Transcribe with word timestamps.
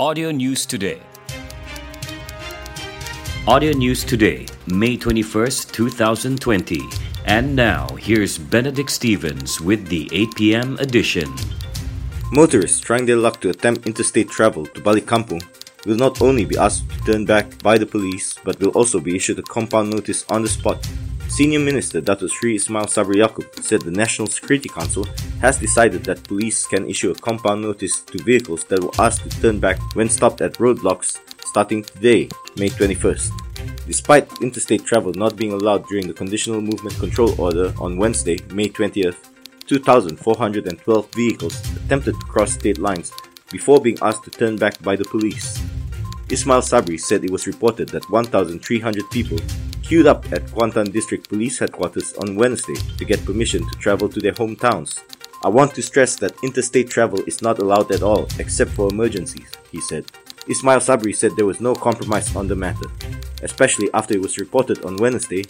Audio 0.00 0.30
News 0.30 0.64
Today. 0.64 1.02
Audio 3.48 3.72
News 3.72 4.04
Today, 4.04 4.46
May 4.68 4.96
21st, 4.96 5.72
2020. 5.72 6.80
And 7.24 7.56
now, 7.56 7.88
here's 7.96 8.38
Benedict 8.38 8.92
Stevens 8.92 9.60
with 9.60 9.88
the 9.88 10.08
8 10.12 10.34
p.m. 10.36 10.78
edition. 10.78 11.34
Motorists 12.30 12.78
trying 12.78 13.06
their 13.06 13.16
luck 13.16 13.40
to 13.40 13.50
attempt 13.50 13.88
interstate 13.88 14.28
travel 14.30 14.66
to 14.66 14.80
Balik 14.80 15.06
Kampung 15.10 15.42
will 15.84 15.96
not 15.96 16.22
only 16.22 16.44
be 16.44 16.56
asked 16.56 16.88
to 16.90 16.98
turn 17.12 17.24
back 17.24 17.60
by 17.64 17.76
the 17.76 17.86
police 17.86 18.38
but 18.44 18.60
will 18.60 18.70
also 18.78 19.00
be 19.00 19.16
issued 19.16 19.40
a 19.40 19.42
compound 19.42 19.90
notice 19.90 20.24
on 20.30 20.42
the 20.42 20.48
spot 20.48 20.78
Senior 21.28 21.60
Minister 21.60 22.00
Dato 22.00 22.26
Sri 22.26 22.56
Ismail 22.56 22.86
Sabri 22.86 23.16
Yaakob 23.16 23.62
said 23.62 23.82
the 23.82 23.90
National 23.90 24.26
Security 24.26 24.68
Council 24.68 25.04
has 25.40 25.58
decided 25.58 26.02
that 26.04 26.24
police 26.24 26.66
can 26.66 26.88
issue 26.88 27.10
a 27.10 27.14
compound 27.14 27.62
notice 27.62 28.00
to 28.00 28.18
vehicles 28.24 28.64
that 28.64 28.82
were 28.82 28.90
asked 28.98 29.30
to 29.30 29.40
turn 29.40 29.60
back 29.60 29.78
when 29.94 30.08
stopped 30.08 30.40
at 30.40 30.54
roadblocks 30.54 31.20
starting 31.44 31.84
today, 31.84 32.28
May 32.56 32.70
21st. 32.70 33.30
Despite 33.86 34.42
interstate 34.42 34.84
travel 34.84 35.12
not 35.14 35.36
being 35.36 35.52
allowed 35.52 35.86
during 35.86 36.08
the 36.08 36.14
Conditional 36.14 36.60
Movement 36.60 36.96
Control 36.98 37.40
Order 37.40 37.72
on 37.78 37.98
Wednesday, 37.98 38.38
May 38.52 38.68
20th, 38.68 39.28
2,412 39.66 41.08
vehicles 41.14 41.76
attempted 41.76 42.14
to 42.14 42.26
cross 42.26 42.52
state 42.52 42.78
lines 42.78 43.12
before 43.52 43.80
being 43.80 43.98
asked 44.02 44.24
to 44.24 44.30
turn 44.30 44.56
back 44.56 44.80
by 44.82 44.96
the 44.96 45.04
police. 45.04 45.62
Ismail 46.30 46.60
Sabri 46.60 46.98
said 46.98 47.24
it 47.24 47.30
was 47.30 47.46
reported 47.46 47.88
that 47.90 48.10
1,300 48.10 49.10
people 49.10 49.38
queued 49.88 50.06
up 50.06 50.30
at 50.32 50.44
Kuantan 50.52 50.92
District 50.92 51.26
Police 51.26 51.58
Headquarters 51.60 52.12
on 52.20 52.36
Wednesday 52.36 52.74
to 52.98 53.06
get 53.06 53.24
permission 53.24 53.66
to 53.66 53.78
travel 53.78 54.06
to 54.10 54.20
their 54.20 54.34
hometowns. 54.34 55.00
I 55.42 55.48
want 55.48 55.74
to 55.74 55.82
stress 55.82 56.14
that 56.16 56.36
interstate 56.44 56.90
travel 56.90 57.20
is 57.26 57.40
not 57.40 57.58
allowed 57.58 57.90
at 57.90 58.02
all 58.02 58.28
except 58.38 58.72
for 58.72 58.90
emergencies, 58.92 59.50
he 59.72 59.80
said. 59.80 60.04
Ismail 60.46 60.80
Sabri 60.80 61.16
said 61.16 61.32
there 61.36 61.46
was 61.46 61.62
no 61.62 61.74
compromise 61.74 62.36
on 62.36 62.48
the 62.48 62.54
matter, 62.54 62.84
especially 63.42 63.88
after 63.94 64.12
it 64.12 64.20
was 64.20 64.36
reported 64.36 64.84
on 64.84 64.98
Wednesday 64.98 65.44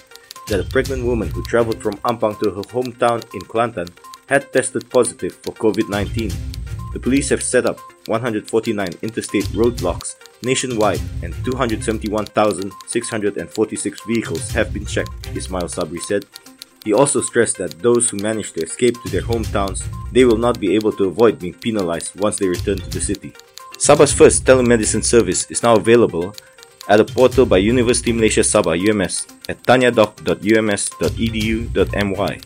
that 0.46 0.60
a 0.60 0.70
pregnant 0.70 1.04
woman 1.04 1.28
who 1.30 1.42
traveled 1.42 1.82
from 1.82 1.96
Ampang 2.04 2.38
to 2.38 2.50
her 2.50 2.62
hometown 2.62 3.18
in 3.34 3.40
Kelantan 3.40 3.90
had 4.28 4.52
tested 4.52 4.88
positive 4.88 5.34
for 5.34 5.52
COVID 5.54 5.88
19. 5.90 6.30
The 6.92 7.00
police 7.00 7.28
have 7.30 7.42
set 7.42 7.66
up 7.66 7.80
149 8.06 8.88
interstate 9.02 9.46
roadblocks 9.46 10.14
Nationwide, 10.42 11.00
and 11.22 11.34
271,646 11.44 14.00
vehicles 14.06 14.50
have 14.50 14.72
been 14.72 14.86
checked, 14.86 15.10
Ismail 15.34 15.68
Sabri 15.68 16.00
said. 16.00 16.24
He 16.84 16.92
also 16.92 17.20
stressed 17.20 17.58
that 17.58 17.82
those 17.82 18.08
who 18.08 18.18
manage 18.18 18.52
to 18.52 18.62
escape 18.62 18.94
to 19.02 19.10
their 19.10 19.22
hometowns, 19.22 19.82
they 20.12 20.24
will 20.24 20.38
not 20.38 20.60
be 20.60 20.74
able 20.74 20.92
to 20.92 21.06
avoid 21.06 21.38
being 21.38 21.54
penalized 21.54 22.18
once 22.20 22.38
they 22.38 22.46
return 22.46 22.78
to 22.78 22.90
the 22.90 23.00
city. 23.00 23.32
Sabah's 23.78 24.12
first 24.12 24.44
telemedicine 24.44 25.04
service 25.04 25.50
is 25.50 25.62
now 25.62 25.76
available 25.76 26.34
at 26.88 27.00
a 27.00 27.04
portal 27.04 27.44
by 27.44 27.58
University 27.58 28.12
Malaysia 28.12 28.40
Sabah 28.40 28.78
UMS 28.78 29.26
at 29.48 29.62
tanyadoc.ums.edu.my. 29.64 32.40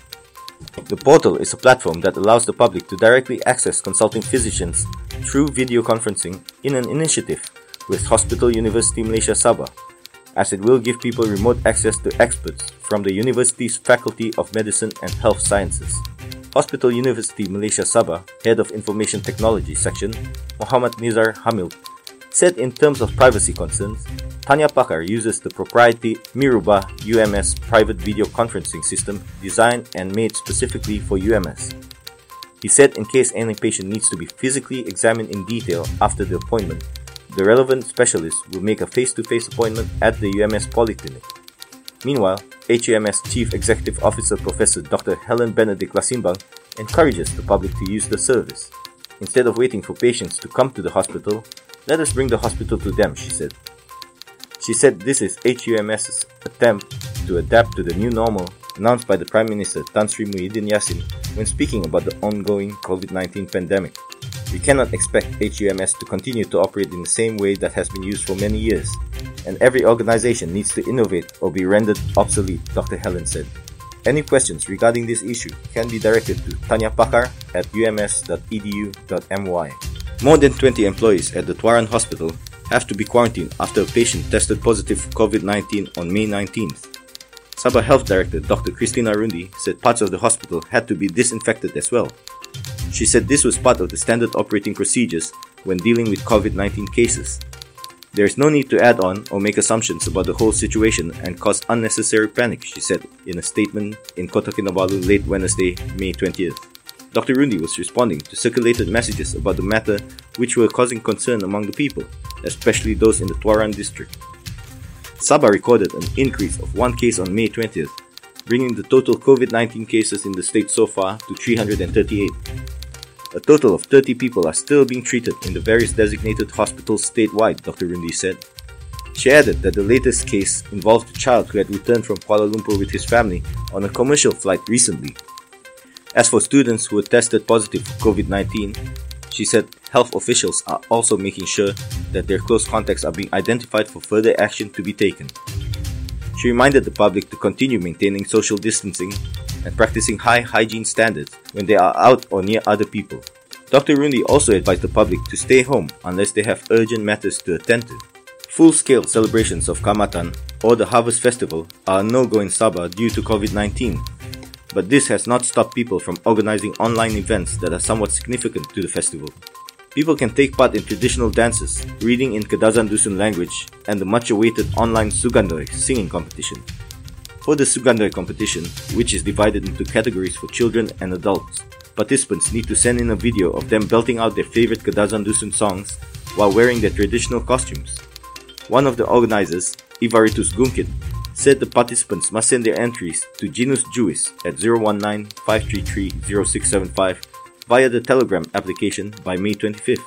The 0.89 0.97
portal 0.97 1.37
is 1.37 1.53
a 1.53 1.57
platform 1.57 2.01
that 2.01 2.17
allows 2.17 2.47
the 2.47 2.53
public 2.53 2.89
to 2.89 2.97
directly 2.97 3.45
access 3.45 3.81
consulting 3.81 4.23
physicians 4.23 4.87
through 5.23 5.48
video 5.48 5.83
conferencing 5.83 6.41
in 6.63 6.75
an 6.75 6.89
initiative 6.89 7.52
with 7.89 8.07
Hospital 8.07 8.51
University 8.51 9.03
Malaysia 9.03 9.33
Sabah, 9.33 9.71
as 10.37 10.53
it 10.53 10.61
will 10.61 10.79
give 10.79 11.01
people 11.01 11.25
remote 11.25 11.59
access 11.67 11.99
to 11.99 12.11
experts 12.21 12.71
from 12.83 13.03
the 13.03 13.13
university's 13.13 13.77
Faculty 13.77 14.33
of 14.39 14.53
Medicine 14.55 14.93
and 15.03 15.11
Health 15.19 15.41
Sciences. 15.41 15.95
Hospital 16.55 16.93
University 16.93 17.49
Malaysia 17.49 17.83
Sabah, 17.83 18.21
Head 18.45 18.61
of 18.61 18.71
Information 18.73 19.21
Technology 19.21 19.75
Section, 19.75 20.13
Muhammad 20.61 20.93
Nizar 21.01 21.33
Hamil, 21.49 21.73
said 22.29 22.59
in 22.59 22.73
terms 22.73 23.01
of 23.01 23.17
privacy 23.17 23.53
concerns, 23.53 24.05
Tanya 24.43 24.69
Pakar 24.69 25.09
uses 25.09 25.41
the 25.41 25.49
proprietary 25.49 26.17
Miruba 26.35 26.85
UMS 27.05 27.55
private 27.57 27.97
video 27.97 28.25
conferencing 28.27 28.85
system 28.85 29.23
designed 29.41 29.89
and 29.95 30.15
made 30.15 30.37
specifically 30.37 30.98
for 30.98 31.17
UMS. 31.17 31.73
He 32.61 32.69
said 32.69 32.97
in 32.97 33.05
case 33.07 33.33
any 33.35 33.55
patient 33.55 33.89
needs 33.89 34.09
to 34.11 34.17
be 34.17 34.27
physically 34.27 34.81
examined 34.87 35.31
in 35.31 35.47
detail 35.47 35.87
after 36.01 36.25
the 36.25 36.37
appointment, 36.37 36.85
the 37.37 37.45
relevant 37.45 37.85
specialist 37.85 38.37
will 38.51 38.63
make 38.63 38.81
a 38.81 38.87
face-to-face 38.87 39.48
appointment 39.48 39.89
at 40.01 40.19
the 40.20 40.29
UMS 40.43 40.67
Polyclinic. 40.67 41.25
Meanwhile, 42.05 42.41
HUMS 42.69 43.23
Chief 43.23 43.55
Executive 43.55 44.03
Officer 44.03 44.37
Professor 44.37 44.83
Dr. 44.83 45.15
Helen 45.17 45.53
Benedict 45.53 45.95
Lasimbang 45.95 46.41
encourages 46.79 47.35
the 47.37 47.42
public 47.42 47.73
to 47.79 47.91
use 47.91 48.09
the 48.09 48.19
service. 48.19 48.71
Instead 49.21 49.47
of 49.47 49.57
waiting 49.57 49.83
for 49.83 49.95
patients 49.95 50.37
to 50.39 50.48
come 50.48 50.71
to 50.73 50.83
the 50.83 50.91
hospital, 50.91 51.45
let 51.87 52.01
us 52.01 52.13
bring 52.13 52.29
the 52.29 52.39
hospital 52.39 52.79
to 52.79 52.91
them, 52.92 53.15
she 53.15 53.31
said. 53.31 53.55
She 54.65 54.75
said 54.75 55.01
this 55.01 55.23
is 55.23 55.39
HUMS's 55.45 56.27
attempt 56.45 57.27
to 57.27 57.39
adapt 57.39 57.77
to 57.77 57.83
the 57.83 57.95
new 57.95 58.11
normal 58.11 58.48
announced 58.77 59.07
by 59.07 59.17
the 59.17 59.25
Prime 59.25 59.47
Minister 59.47 59.83
Tan 59.92 60.09
Sri 60.09 60.25
Muhyiddin 60.27 60.71
Yassin 60.71 61.03
when 61.37 61.47
speaking 61.47 61.85
about 61.85 62.05
the 62.05 62.17
ongoing 62.21 62.73
COVID-19 62.83 63.53
pandemic. 63.53 63.97
We 64.52 64.58
cannot 64.58 64.92
expect 64.92 65.40
HUMS 65.40 65.95
to 65.95 66.05
continue 66.05 66.45
to 66.45 66.61
operate 66.61 66.92
in 66.92 67.02
the 67.02 67.08
same 67.08 67.39
way 67.39 67.55
that 67.57 67.73
has 67.73 67.89
been 67.89 68.02
used 68.02 68.24
for 68.24 68.36
many 68.36 68.58
years, 68.58 68.86
and 69.46 69.57
every 69.63 69.85
organization 69.85 70.52
needs 70.52 70.74
to 70.74 70.85
innovate 70.89 71.33
or 71.40 71.51
be 71.51 71.64
rendered 71.64 71.98
obsolete, 72.17 72.62
Dr. 72.74 72.98
Helen 72.98 73.24
said. 73.24 73.46
Any 74.05 74.20
questions 74.23 74.68
regarding 74.68 75.07
this 75.07 75.23
issue 75.23 75.55
can 75.73 75.89
be 75.89 75.98
directed 75.98 76.36
to 76.45 76.57
Tanya 76.68 76.91
Pakar 76.91 77.30
at 77.55 77.64
ums.edu.my. 77.73 79.70
More 80.23 80.36
than 80.36 80.52
20 80.52 80.85
employees 80.85 81.35
at 81.35 81.46
the 81.46 81.55
Tuaran 81.55 81.89
Hospital 81.89 82.30
have 82.68 82.86
to 82.89 82.95
be 82.95 83.05
quarantined 83.05 83.55
after 83.58 83.83
a 83.83 83.86
patient 83.86 84.30
tested 84.30 84.61
positive 84.61 85.01
for 85.01 85.11
COVID-19 85.11 85.96
on 85.96 86.12
May 86.12 86.27
19th. 86.27 86.92
Sabah 87.57 87.83
Health 87.83 88.05
Director 88.05 88.41
Dr. 88.41 88.73
Christina 88.73 89.12
Rundi 89.14 89.55
said 89.62 89.80
parts 89.80 90.01
of 90.02 90.11
the 90.11 90.18
hospital 90.18 90.61
had 90.68 90.89
to 90.89 90.95
be 90.95 91.07
disinfected 91.07 91.77
as 91.77 91.92
well. 91.92 92.11
She 92.92 93.07
said 93.07 93.27
this 93.27 93.42
was 93.42 93.57
part 93.57 93.80
of 93.80 93.89
the 93.89 93.97
standard 93.97 94.36
operating 94.36 94.75
procedures 94.75 95.33
when 95.64 95.79
dealing 95.79 96.11
with 96.11 96.25
COVID 96.25 96.55
19 96.55 96.86
cases. 96.89 97.41
There 98.13 98.27
is 98.27 98.36
no 98.36 98.51
need 98.51 98.69
to 98.69 98.79
add 98.79 99.01
on 99.01 99.25
or 99.30 99.41
make 99.41 99.57
assumptions 99.57 100.07
about 100.07 100.27
the 100.27 100.35
whole 100.35 100.53
situation 100.53 101.11
and 101.25 101.41
cause 101.41 101.63
unnecessary 101.70 102.29
panic, 102.29 102.63
she 102.63 102.80
said 102.80 103.08
in 103.25 103.39
a 103.39 103.42
statement 103.42 103.97
in 104.17 104.29
Kota 104.29 104.51
Kinabalu 104.51 105.08
late 105.08 105.25
Wednesday, 105.25 105.75
May 105.97 106.13
20th. 106.13 106.58
Dr. 107.14 107.35
Rundi 107.35 107.58
was 107.58 107.79
responding 107.79 108.19
to 108.20 108.36
circulated 108.36 108.89
messages 108.89 109.35
about 109.35 109.57
the 109.57 109.63
matter 109.63 109.98
which 110.36 110.59
were 110.59 110.69
causing 110.69 111.01
concern 111.01 111.42
among 111.42 111.64
the 111.64 111.73
people, 111.73 112.05
especially 112.45 112.92
those 112.92 113.23
in 113.23 113.29
the 113.29 113.35
Tuaran 113.35 113.74
district. 113.74 114.19
Sabah 115.17 115.48
recorded 115.48 115.95
an 115.95 116.05
increase 116.19 116.59
of 116.59 116.74
one 116.74 116.95
case 116.95 117.19
on 117.19 117.35
May 117.35 117.48
20th, 117.48 117.89
bringing 118.45 118.74
the 118.74 118.83
total 118.83 119.14
COVID 119.14 119.53
19 119.53 119.86
cases 119.86 120.27
in 120.27 120.33
the 120.33 120.42
state 120.42 120.70
so 120.70 120.86
far 120.86 121.17
to 121.17 121.35
338. 121.35 122.29
A 123.35 123.41
total 123.41 123.75
of 123.75 123.85
30 123.85 124.15
people 124.15 124.47
are 124.47 124.53
still 124.53 124.85
being 124.85 125.03
treated 125.03 125.35
in 125.47 125.55
the 125.55 125.61
various 125.61 125.93
designated 125.93 126.51
hospitals 126.51 127.11
statewide, 127.11 127.63
Dr. 127.63 127.87
Rundi 127.87 128.12
said. 128.12 128.37
She 129.15 129.31
added 129.31 129.62
that 129.62 129.75
the 129.75 129.82
latest 129.82 130.26
case 130.26 130.62
involved 130.70 131.09
a 131.09 131.19
child 131.19 131.49
who 131.49 131.56
had 131.56 131.71
returned 131.71 132.05
from 132.05 132.19
Kuala 132.19 132.53
Lumpur 132.53 132.79
with 132.79 132.91
his 132.91 133.06
family 133.06 133.43
on 133.73 133.85
a 133.85 133.88
commercial 133.88 134.32
flight 134.32 134.61
recently. 134.69 135.17
As 136.15 136.29
for 136.29 136.43
students 136.43 136.85
who 136.85 136.97
were 136.97 137.03
tested 137.03 137.47
positive 137.47 137.87
for 137.88 138.12
COVID 138.12 138.29
19, 138.29 138.75
she 139.31 139.47
said 139.47 139.67
health 139.91 140.15
officials 140.15 140.62
are 140.67 140.82
also 140.91 141.17
making 141.17 141.47
sure 141.47 141.73
that 142.12 142.26
their 142.26 142.38
close 142.38 142.69
contacts 142.69 143.05
are 143.05 143.12
being 143.12 143.32
identified 143.32 143.88
for 143.88 144.00
further 144.00 144.38
action 144.38 144.69
to 144.71 144.82
be 144.82 144.93
taken. 144.93 145.29
She 146.38 146.49
reminded 146.49 146.85
the 146.85 146.91
public 146.91 147.31
to 147.31 147.37
continue 147.37 147.79
maintaining 147.79 148.26
social 148.26 148.59
distancing 148.59 149.12
and 149.64 149.76
practicing 149.76 150.19
high 150.19 150.40
hygiene 150.40 150.84
standards 150.84 151.34
when 151.52 151.67
they 151.67 151.76
are 151.76 151.96
out 151.96 152.26
or 152.31 152.43
near 152.43 152.61
other 152.67 152.84
people. 152.84 153.23
Dr. 153.70 153.96
Rundi 153.96 154.23
also 154.28 154.52
advised 154.52 154.82
the 154.82 154.88
public 154.88 155.25
to 155.31 155.37
stay 155.37 155.62
home 155.62 155.88
unless 156.05 156.32
they 156.32 156.43
have 156.43 156.67
urgent 156.70 157.02
matters 157.02 157.40
to 157.43 157.55
attend 157.55 157.88
to. 157.88 157.99
Full 158.50 158.73
scale 158.73 159.05
celebrations 159.05 159.69
of 159.69 159.81
Kaamatan 159.81 160.37
or 160.62 160.76
the 160.76 160.85
Harvest 160.85 161.23
Festival 161.23 161.67
are 161.87 162.03
no 162.03 162.26
go 162.26 162.41
in 162.41 162.49
Sabah 162.49 162.94
due 162.94 163.09
to 163.09 163.23
COVID 163.23 163.55
19, 163.55 163.99
but 164.75 164.91
this 164.91 165.09
has 165.09 165.26
not 165.26 165.44
stopped 165.44 165.75
people 165.75 165.99
from 165.99 166.19
organizing 166.26 166.75
online 166.75 167.12
events 167.12 167.56
that 167.58 167.73
are 167.73 167.81
somewhat 167.81 168.12
significant 168.12 168.69
to 168.75 168.82
the 168.82 168.88
festival. 168.88 169.29
People 169.94 170.17
can 170.17 170.31
take 170.35 170.53
part 170.56 170.75
in 170.75 170.82
traditional 170.85 171.31
dances, 171.31 171.85
reading 172.00 172.35
in 172.35 172.43
Kadazan 172.43 172.88
Dusun 172.88 173.19
language, 173.19 173.69
and 173.88 174.00
the 174.00 174.05
much 174.05 174.31
awaited 174.31 174.67
online 174.76 175.11
Sugandoi 175.11 175.69
singing 175.73 176.08
competition. 176.08 176.62
For 177.44 177.56
the 177.56 177.65
Sugandoi 177.65 178.12
competition, 178.12 178.65
which 178.94 179.15
is 179.15 179.23
divided 179.25 179.67
into 179.67 179.85
categories 179.85 180.37
for 180.37 180.47
children 180.47 180.89
and 181.00 181.12
adults, 181.12 181.65
participants 181.97 182.53
need 182.53 182.69
to 182.69 182.77
send 182.77 183.00
in 183.00 183.11
a 183.11 183.17
video 183.17 183.50
of 183.50 183.69
them 183.69 183.89
belting 183.89 184.21
out 184.21 184.37
their 184.37 184.44
favorite 184.44 184.85
Kadazan 184.85 185.25
Dusun 185.27 185.53
songs 185.53 185.99
while 186.37 186.53
wearing 186.53 186.81
their 186.81 186.91
traditional 186.91 187.41
costumes. 187.41 187.99
One 188.69 188.87
of 188.87 188.97
the 188.97 189.06
organizers, 189.06 189.77
Ivaritus 190.00 190.53
Gunkit, 190.55 190.87
said 191.35 191.59
the 191.59 191.67
participants 191.67 192.31
must 192.31 192.49
send 192.49 192.65
their 192.65 192.81
entries 192.81 193.27
to 193.39 193.49
Genus 193.49 193.83
Juis 193.93 194.33
at 194.47 194.55
019-533-0675 194.55 197.27
via 197.67 197.89
the 197.89 198.00
Telegram 198.00 198.44
application 198.55 199.12
by 199.25 199.37
May 199.37 199.55
25th. 199.55 199.99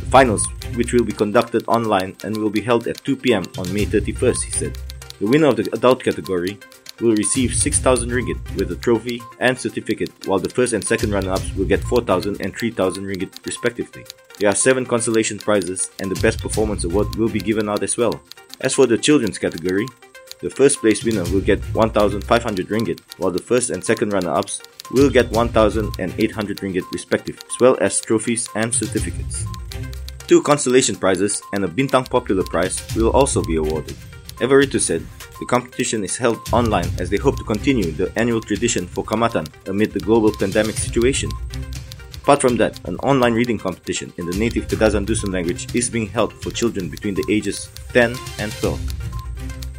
The 0.00 0.06
finals 0.10 0.44
which 0.74 0.92
will 0.92 1.04
be 1.04 1.12
conducted 1.12 1.62
online 1.68 2.16
and 2.24 2.36
will 2.36 2.50
be 2.50 2.60
held 2.60 2.88
at 2.88 3.04
2 3.04 3.14
pm 3.16 3.44
on 3.56 3.72
May 3.72 3.86
31st, 3.86 4.42
he 4.42 4.50
said. 4.50 4.76
The 5.22 5.28
winner 5.28 5.46
of 5.46 5.54
the 5.54 5.68
adult 5.72 6.02
category 6.02 6.58
will 7.00 7.14
receive 7.14 7.54
6,000 7.54 8.10
ringgit 8.10 8.56
with 8.56 8.72
a 8.72 8.74
trophy 8.74 9.22
and 9.38 9.56
certificate, 9.56 10.10
while 10.26 10.40
the 10.40 10.48
first 10.48 10.72
and 10.72 10.82
second 10.82 11.12
runner 11.12 11.30
ups 11.30 11.54
will 11.54 11.64
get 11.64 11.84
4,000 11.84 12.40
and 12.40 12.52
3,000 12.52 13.04
ringgit 13.04 13.46
respectively. 13.46 14.04
There 14.40 14.50
are 14.50 14.54
7 14.56 14.84
consolation 14.84 15.38
prizes, 15.38 15.92
and 16.00 16.10
the 16.10 16.20
Best 16.20 16.42
Performance 16.42 16.82
Award 16.82 17.14
will 17.14 17.28
be 17.28 17.38
given 17.38 17.68
out 17.68 17.84
as 17.84 17.96
well. 17.96 18.20
As 18.62 18.74
for 18.74 18.88
the 18.88 18.98
children's 18.98 19.38
category, 19.38 19.86
the 20.40 20.50
first 20.50 20.80
place 20.80 21.04
winner 21.04 21.22
will 21.30 21.40
get 21.40 21.62
1,500 21.72 22.66
ringgit, 22.66 22.98
while 23.18 23.30
the 23.30 23.40
first 23.40 23.70
and 23.70 23.84
second 23.84 24.12
runner 24.12 24.32
ups 24.32 24.60
will 24.90 25.08
get 25.08 25.30
1,800 25.30 26.56
ringgit 26.56 26.90
respectively, 26.92 27.46
as 27.46 27.60
well 27.60 27.78
as 27.80 28.00
trophies 28.00 28.48
and 28.56 28.74
certificates. 28.74 29.46
Two 30.26 30.42
consolation 30.42 30.96
prizes 30.96 31.40
and 31.52 31.64
a 31.64 31.68
Bintang 31.68 32.10
Popular 32.10 32.42
Prize 32.42 32.82
will 32.96 33.10
also 33.10 33.40
be 33.40 33.54
awarded. 33.54 33.94
Everito 34.38 34.80
said 34.80 35.04
the 35.38 35.46
competition 35.46 36.04
is 36.04 36.16
held 36.16 36.38
online 36.52 36.90
as 36.98 37.10
they 37.10 37.16
hope 37.16 37.36
to 37.36 37.44
continue 37.44 37.90
the 37.92 38.12
annual 38.16 38.40
tradition 38.40 38.86
for 38.86 39.04
Kaamatan 39.04 39.46
amid 39.68 39.92
the 39.92 40.00
global 40.00 40.32
pandemic 40.32 40.76
situation. 40.76 41.30
Apart 42.22 42.40
from 42.40 42.56
that, 42.56 42.78
an 42.86 42.96
online 42.98 43.34
reading 43.34 43.58
competition 43.58 44.12
in 44.18 44.26
the 44.26 44.36
native 44.36 44.68
Kadazan 44.68 45.04
Dusun 45.04 45.32
language 45.32 45.74
is 45.74 45.90
being 45.90 46.06
held 46.06 46.32
for 46.32 46.52
children 46.52 46.88
between 46.88 47.14
the 47.14 47.24
ages 47.28 47.68
10 47.92 48.14
and 48.38 48.52
12. 48.52 48.80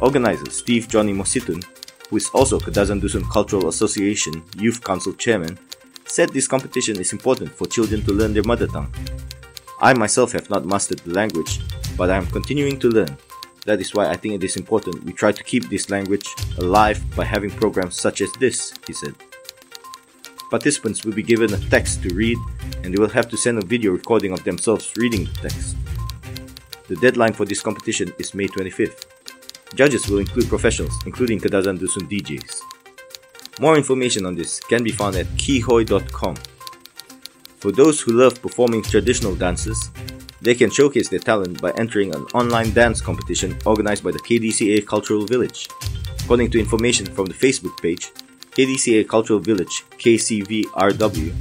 Organizer 0.00 0.50
Steve 0.50 0.86
Johnny 0.86 1.14
Mositun, 1.14 1.64
who 2.10 2.16
is 2.16 2.28
also 2.34 2.60
Kadazan 2.60 3.00
Dusun 3.00 3.24
Cultural 3.30 3.68
Association 3.68 4.42
Youth 4.58 4.84
Council 4.84 5.14
Chairman, 5.14 5.58
said 6.04 6.28
this 6.30 6.46
competition 6.46 7.00
is 7.00 7.12
important 7.12 7.50
for 7.50 7.66
children 7.66 8.02
to 8.02 8.12
learn 8.12 8.34
their 8.34 8.44
mother 8.44 8.66
tongue. 8.66 8.92
I 9.80 9.94
myself 9.94 10.32
have 10.32 10.50
not 10.50 10.66
mastered 10.66 10.98
the 11.00 11.14
language, 11.14 11.60
but 11.96 12.10
I 12.10 12.16
am 12.16 12.26
continuing 12.26 12.78
to 12.80 12.88
learn. 12.88 13.16
That 13.64 13.80
is 13.80 13.94
why 13.94 14.08
I 14.08 14.16
think 14.16 14.34
it 14.34 14.44
is 14.44 14.56
important 14.56 15.04
we 15.04 15.12
try 15.12 15.32
to 15.32 15.42
keep 15.42 15.68
this 15.68 15.88
language 15.88 16.26
alive 16.58 17.02
by 17.16 17.24
having 17.24 17.50
programs 17.50 17.98
such 17.98 18.20
as 18.20 18.30
this, 18.34 18.74
he 18.86 18.92
said. 18.92 19.14
Participants 20.50 21.04
will 21.04 21.14
be 21.14 21.22
given 21.22 21.52
a 21.52 21.58
text 21.70 22.02
to 22.02 22.14
read 22.14 22.38
and 22.82 22.92
they 22.92 23.00
will 23.00 23.08
have 23.08 23.28
to 23.30 23.36
send 23.36 23.58
a 23.58 23.64
video 23.64 23.92
recording 23.92 24.32
of 24.32 24.44
themselves 24.44 24.92
reading 24.96 25.24
the 25.24 25.48
text. 25.48 25.76
The 26.88 26.96
deadline 26.96 27.32
for 27.32 27.46
this 27.46 27.62
competition 27.62 28.12
is 28.18 28.34
May 28.34 28.46
25th. 28.46 29.06
Judges 29.74 30.06
will 30.08 30.18
include 30.18 30.48
professionals, 30.48 30.94
including 31.06 31.40
Kadazan 31.40 31.78
Dusun 31.78 32.08
DJs. 32.10 32.60
More 33.58 33.76
information 33.76 34.26
on 34.26 34.34
this 34.34 34.60
can 34.60 34.84
be 34.84 34.92
found 34.92 35.16
at 35.16 35.26
kihoy.com. 35.38 36.36
For 37.58 37.72
those 37.72 38.00
who 38.00 38.12
love 38.12 38.42
performing 38.42 38.82
traditional 38.82 39.34
dances, 39.34 39.90
they 40.44 40.54
can 40.54 40.70
showcase 40.70 41.08
their 41.08 41.18
talent 41.18 41.60
by 41.60 41.72
entering 41.72 42.14
an 42.14 42.22
online 42.34 42.70
dance 42.72 43.00
competition 43.00 43.56
organized 43.64 44.04
by 44.04 44.10
the 44.10 44.18
KDCA 44.18 44.86
Cultural 44.86 45.24
Village. 45.24 45.68
According 46.20 46.50
to 46.50 46.60
information 46.60 47.06
from 47.06 47.26
the 47.26 47.34
Facebook 47.34 47.80
page, 47.80 48.12
KDCA 48.52 49.08
Cultural 49.08 49.40
Village 49.40 49.84
KCVRW, 49.98 51.34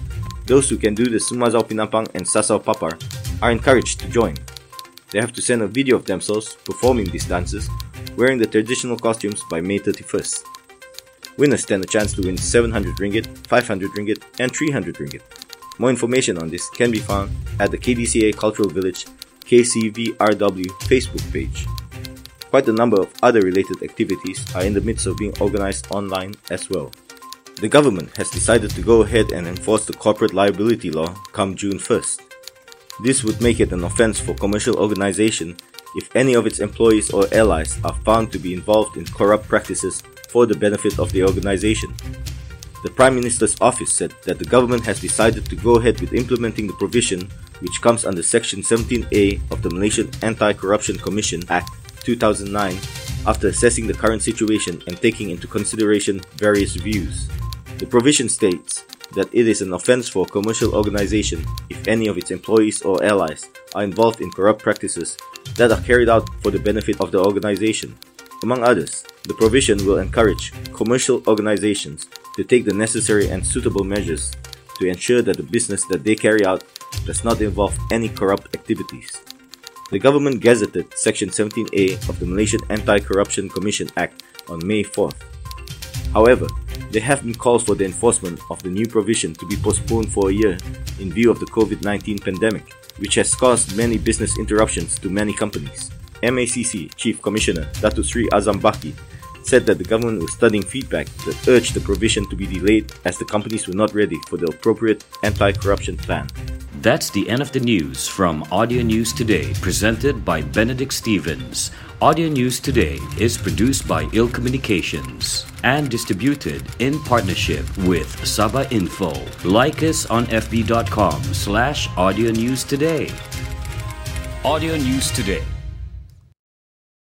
those 0.46 0.70
who 0.70 0.78
can 0.78 0.96
do 0.96 1.06
the 1.06 1.18
Sumazau 1.18 1.68
Penampang 1.68 2.08
and 2.16 2.26
Sazau 2.26 2.64
Papar 2.64 2.98
are 3.42 3.52
encouraged 3.52 4.00
to 4.00 4.08
join. 4.08 4.36
They 5.12 5.20
have 5.20 5.34
to 5.34 5.42
send 5.42 5.62
a 5.62 5.68
video 5.68 5.98
of 5.98 6.06
themselves 6.06 6.56
performing 6.66 7.06
these 7.10 7.26
dances 7.26 7.70
wearing 8.18 8.38
the 8.38 8.48
traditional 8.48 8.98
costumes 8.98 9.42
by 9.50 9.60
May 9.62 9.80
31st. 9.80 10.44
Winners 11.38 11.64
stand 11.64 11.84
a 11.84 11.88
chance 11.88 12.14
to 12.14 12.22
win 12.22 12.38
700 12.38 12.96
ringgit, 12.98 13.26
500 13.48 13.92
ringgit, 13.92 14.24
and 14.40 14.56
300 14.56 14.96
ringgit. 14.96 15.22
More 15.80 15.90
information 15.90 16.38
on 16.38 16.50
this 16.50 16.70
can 16.70 16.92
be 16.92 17.00
found 17.00 17.32
at 17.60 17.72
the 17.72 17.78
KDCA 17.78 18.36
Cultural 18.38 18.70
Village 18.70 19.06
KCVRW 19.46 20.68
Facebook 20.88 21.32
page. 21.34 21.68
Quite 22.50 22.68
a 22.68 22.74
number 22.74 23.02
of 23.02 23.14
other 23.24 23.42
related 23.42 23.82
activities 23.82 24.46
are 24.56 24.64
in 24.64 24.74
the 24.74 24.82
midst 24.82 25.08
of 25.08 25.18
being 25.18 25.34
organized 25.40 25.88
online 25.90 26.36
as 26.52 26.70
well. 26.70 26.92
The 27.56 27.68
government 27.68 28.16
has 28.18 28.30
decided 28.30 28.72
to 28.72 28.82
go 28.82 29.02
ahead 29.02 29.32
and 29.32 29.48
enforce 29.48 29.86
the 29.86 29.94
corporate 29.94 30.34
liability 30.34 30.92
law 30.92 31.08
come 31.32 31.56
June 31.56 31.80
1st. 31.80 32.22
This 33.04 33.24
would 33.24 33.42
make 33.42 33.60
it 33.60 33.72
an 33.72 33.84
offense 33.84 34.20
for 34.20 34.36
commercial 34.36 34.78
organization 34.78 35.58
if 35.96 36.16
any 36.16 36.36
of 36.36 36.46
its 36.46 36.60
employees 36.60 37.12
or 37.12 37.26
allies 37.34 37.80
are 37.84 37.96
found 38.06 38.32
to 38.32 38.40
be 38.40 38.54
involved 38.54 38.98
in 38.98 39.06
corrupt 39.06 39.48
practices 39.48 40.04
for 40.30 40.46
the 40.46 40.56
benefit 40.56 41.00
of 41.00 41.12
the 41.12 41.24
organization. 41.24 41.94
The 42.84 42.92
Prime 42.92 43.16
Minister's 43.16 43.56
office 43.62 43.94
said 43.94 44.14
that 44.24 44.40
the 44.40 44.46
government 44.46 44.86
has 44.86 45.00
decided 45.00 45.46
to 45.46 45.56
go 45.56 45.76
ahead 45.78 46.02
with 46.02 46.14
implementing 46.14 46.68
the 46.68 46.74
provision 46.74 47.30
which 47.62 47.82
comes 47.82 48.04
under 48.04 48.22
Section 48.22 48.60
17A 48.62 49.40
of 49.52 49.62
the 49.62 49.70
Malaysian 49.70 50.12
Anti-Corruption 50.22 50.98
Commission 50.98 51.42
Act 51.48 51.72
2009 52.04 52.78
after 53.26 53.48
assessing 53.48 53.88
the 53.88 53.94
current 53.94 54.22
situation 54.22 54.84
and 54.88 54.98
taking 54.98 55.30
into 55.30 55.48
consideration 55.48 56.20
various 56.36 56.76
views. 56.76 57.30
The 57.78 57.88
provision 57.88 58.28
states 58.28 58.84
that 59.16 59.30
it 59.32 59.48
is 59.48 59.62
an 59.62 59.72
offense 59.72 60.10
for 60.10 60.26
a 60.26 60.30
commercial 60.30 60.76
organization 60.76 61.46
if 61.70 61.88
any 61.88 62.08
of 62.08 62.18
its 62.18 62.32
employees 62.32 62.82
or 62.82 63.02
allies 63.02 63.48
are 63.76 63.86
involved 63.86 64.20
in 64.20 64.30
corrupt 64.30 64.62
practices 64.62 65.18
that 65.56 65.72
are 65.72 65.82
carried 65.82 66.10
out 66.10 66.28
for 66.42 66.52
the 66.52 66.60
benefit 66.60 67.00
of 67.00 67.12
the 67.14 67.24
organization. 67.24 67.98
Among 68.44 68.62
others, 68.62 69.06
the 69.24 69.36
provision 69.36 69.86
will 69.86 70.00
encourage 70.00 70.52
commercial 70.74 71.24
organizations 71.28 72.08
to 72.36 72.44
take 72.44 72.66
the 72.66 72.74
necessary 72.74 73.30
and 73.30 73.46
suitable 73.46 73.84
measures 73.84 74.32
to 74.80 74.88
ensure 74.88 75.22
that 75.22 75.38
the 75.38 75.44
business 75.44 75.86
that 75.86 76.04
they 76.04 76.16
carry 76.16 76.46
out 76.46 76.64
does 77.06 77.24
not 77.24 77.42
involve 77.42 77.78
any 77.92 78.10
corrupt 78.10 78.56
activities. 78.56 79.12
The 79.92 80.00
government 80.00 80.42
gazetted 80.42 80.92
Section 80.96 81.30
17A 81.30 82.10
of 82.10 82.20
the 82.20 82.26
Malaysian 82.26 82.62
Anti-Corruption 82.70 83.50
Commission 83.50 83.90
Act 83.98 84.24
on 84.50 84.66
May 84.66 84.84
4th. 84.84 85.22
However, 86.14 86.48
there 86.92 87.02
have 87.02 87.24
been 87.24 87.34
calls 87.36 87.64
for 87.64 87.76
the 87.76 87.86
enforcement 87.86 88.40
of 88.50 88.62
the 88.64 88.70
new 88.70 88.88
provision 88.88 89.34
to 89.36 89.48
be 89.48 89.56
postponed 89.56 90.12
for 90.12 90.30
a 90.30 90.34
year 90.34 90.58
in 91.00 91.12
view 91.12 91.32
of 91.32 91.40
the 91.40 91.46
COVID 91.48 91.84
19 91.84 92.20
pandemic, 92.20 92.74
which 92.98 93.16
has 93.16 93.34
caused 93.34 93.76
many 93.76 93.98
business 93.98 94.38
interruptions 94.38 94.98
to 95.00 95.10
many 95.10 95.34
companies. 95.34 95.92
MACC 96.22 96.96
Chief 96.96 97.22
Commissioner 97.22 97.66
Datuk 97.82 98.06
Sri 98.06 98.28
Azam 98.30 98.62
Baki 98.62 98.94
said 99.46 99.66
that 99.66 99.78
the 99.78 99.84
government 99.84 100.22
was 100.22 100.34
studying 100.34 100.64
feedback 100.64 101.08
that 101.26 101.48
urged 101.48 101.74
the 101.74 101.80
provision 101.80 102.28
to 102.30 102.36
be 102.36 102.46
delayed 102.46 102.92
as 103.06 103.18
the 103.18 103.26
companies 103.26 103.68
were 103.68 103.74
not 103.74 103.94
ready 103.94 104.18
for 104.28 104.38
the 104.38 104.48
appropriate 104.48 105.04
anti 105.24 105.52
corruption 105.52 105.98
plan. 105.98 106.28
That's 106.82 107.10
the 107.12 107.30
end 107.30 107.42
of 107.42 107.52
the 107.52 107.60
news 107.60 108.08
from 108.08 108.44
Audio 108.52 108.82
News 108.82 109.14
Today, 109.14 109.54
presented 109.62 110.26
by 110.26 110.42
Benedict 110.42 110.94
Stevens. 110.94 111.72
Audio 112.02 112.28
News 112.28 112.60
Today 112.60 113.00
is 113.18 113.38
produced 113.38 113.88
by 113.88 114.10
Ill 114.12 114.28
Communications 114.28 115.46
and 115.64 115.90
distributed 115.90 116.64
in 116.80 117.00
partnership 117.04 117.66
with 117.80 118.10
Saba 118.28 118.68
Info. 118.72 119.14
Like 119.46 119.84
us 119.84 120.06
on 120.08 120.26
fb.com 120.26 121.24
slash 121.24 121.88
audio 121.96 122.32
news 122.32 122.66
today. 122.66 123.10
Audio 124.44 124.76
News 124.76 125.10
Today 125.12 125.44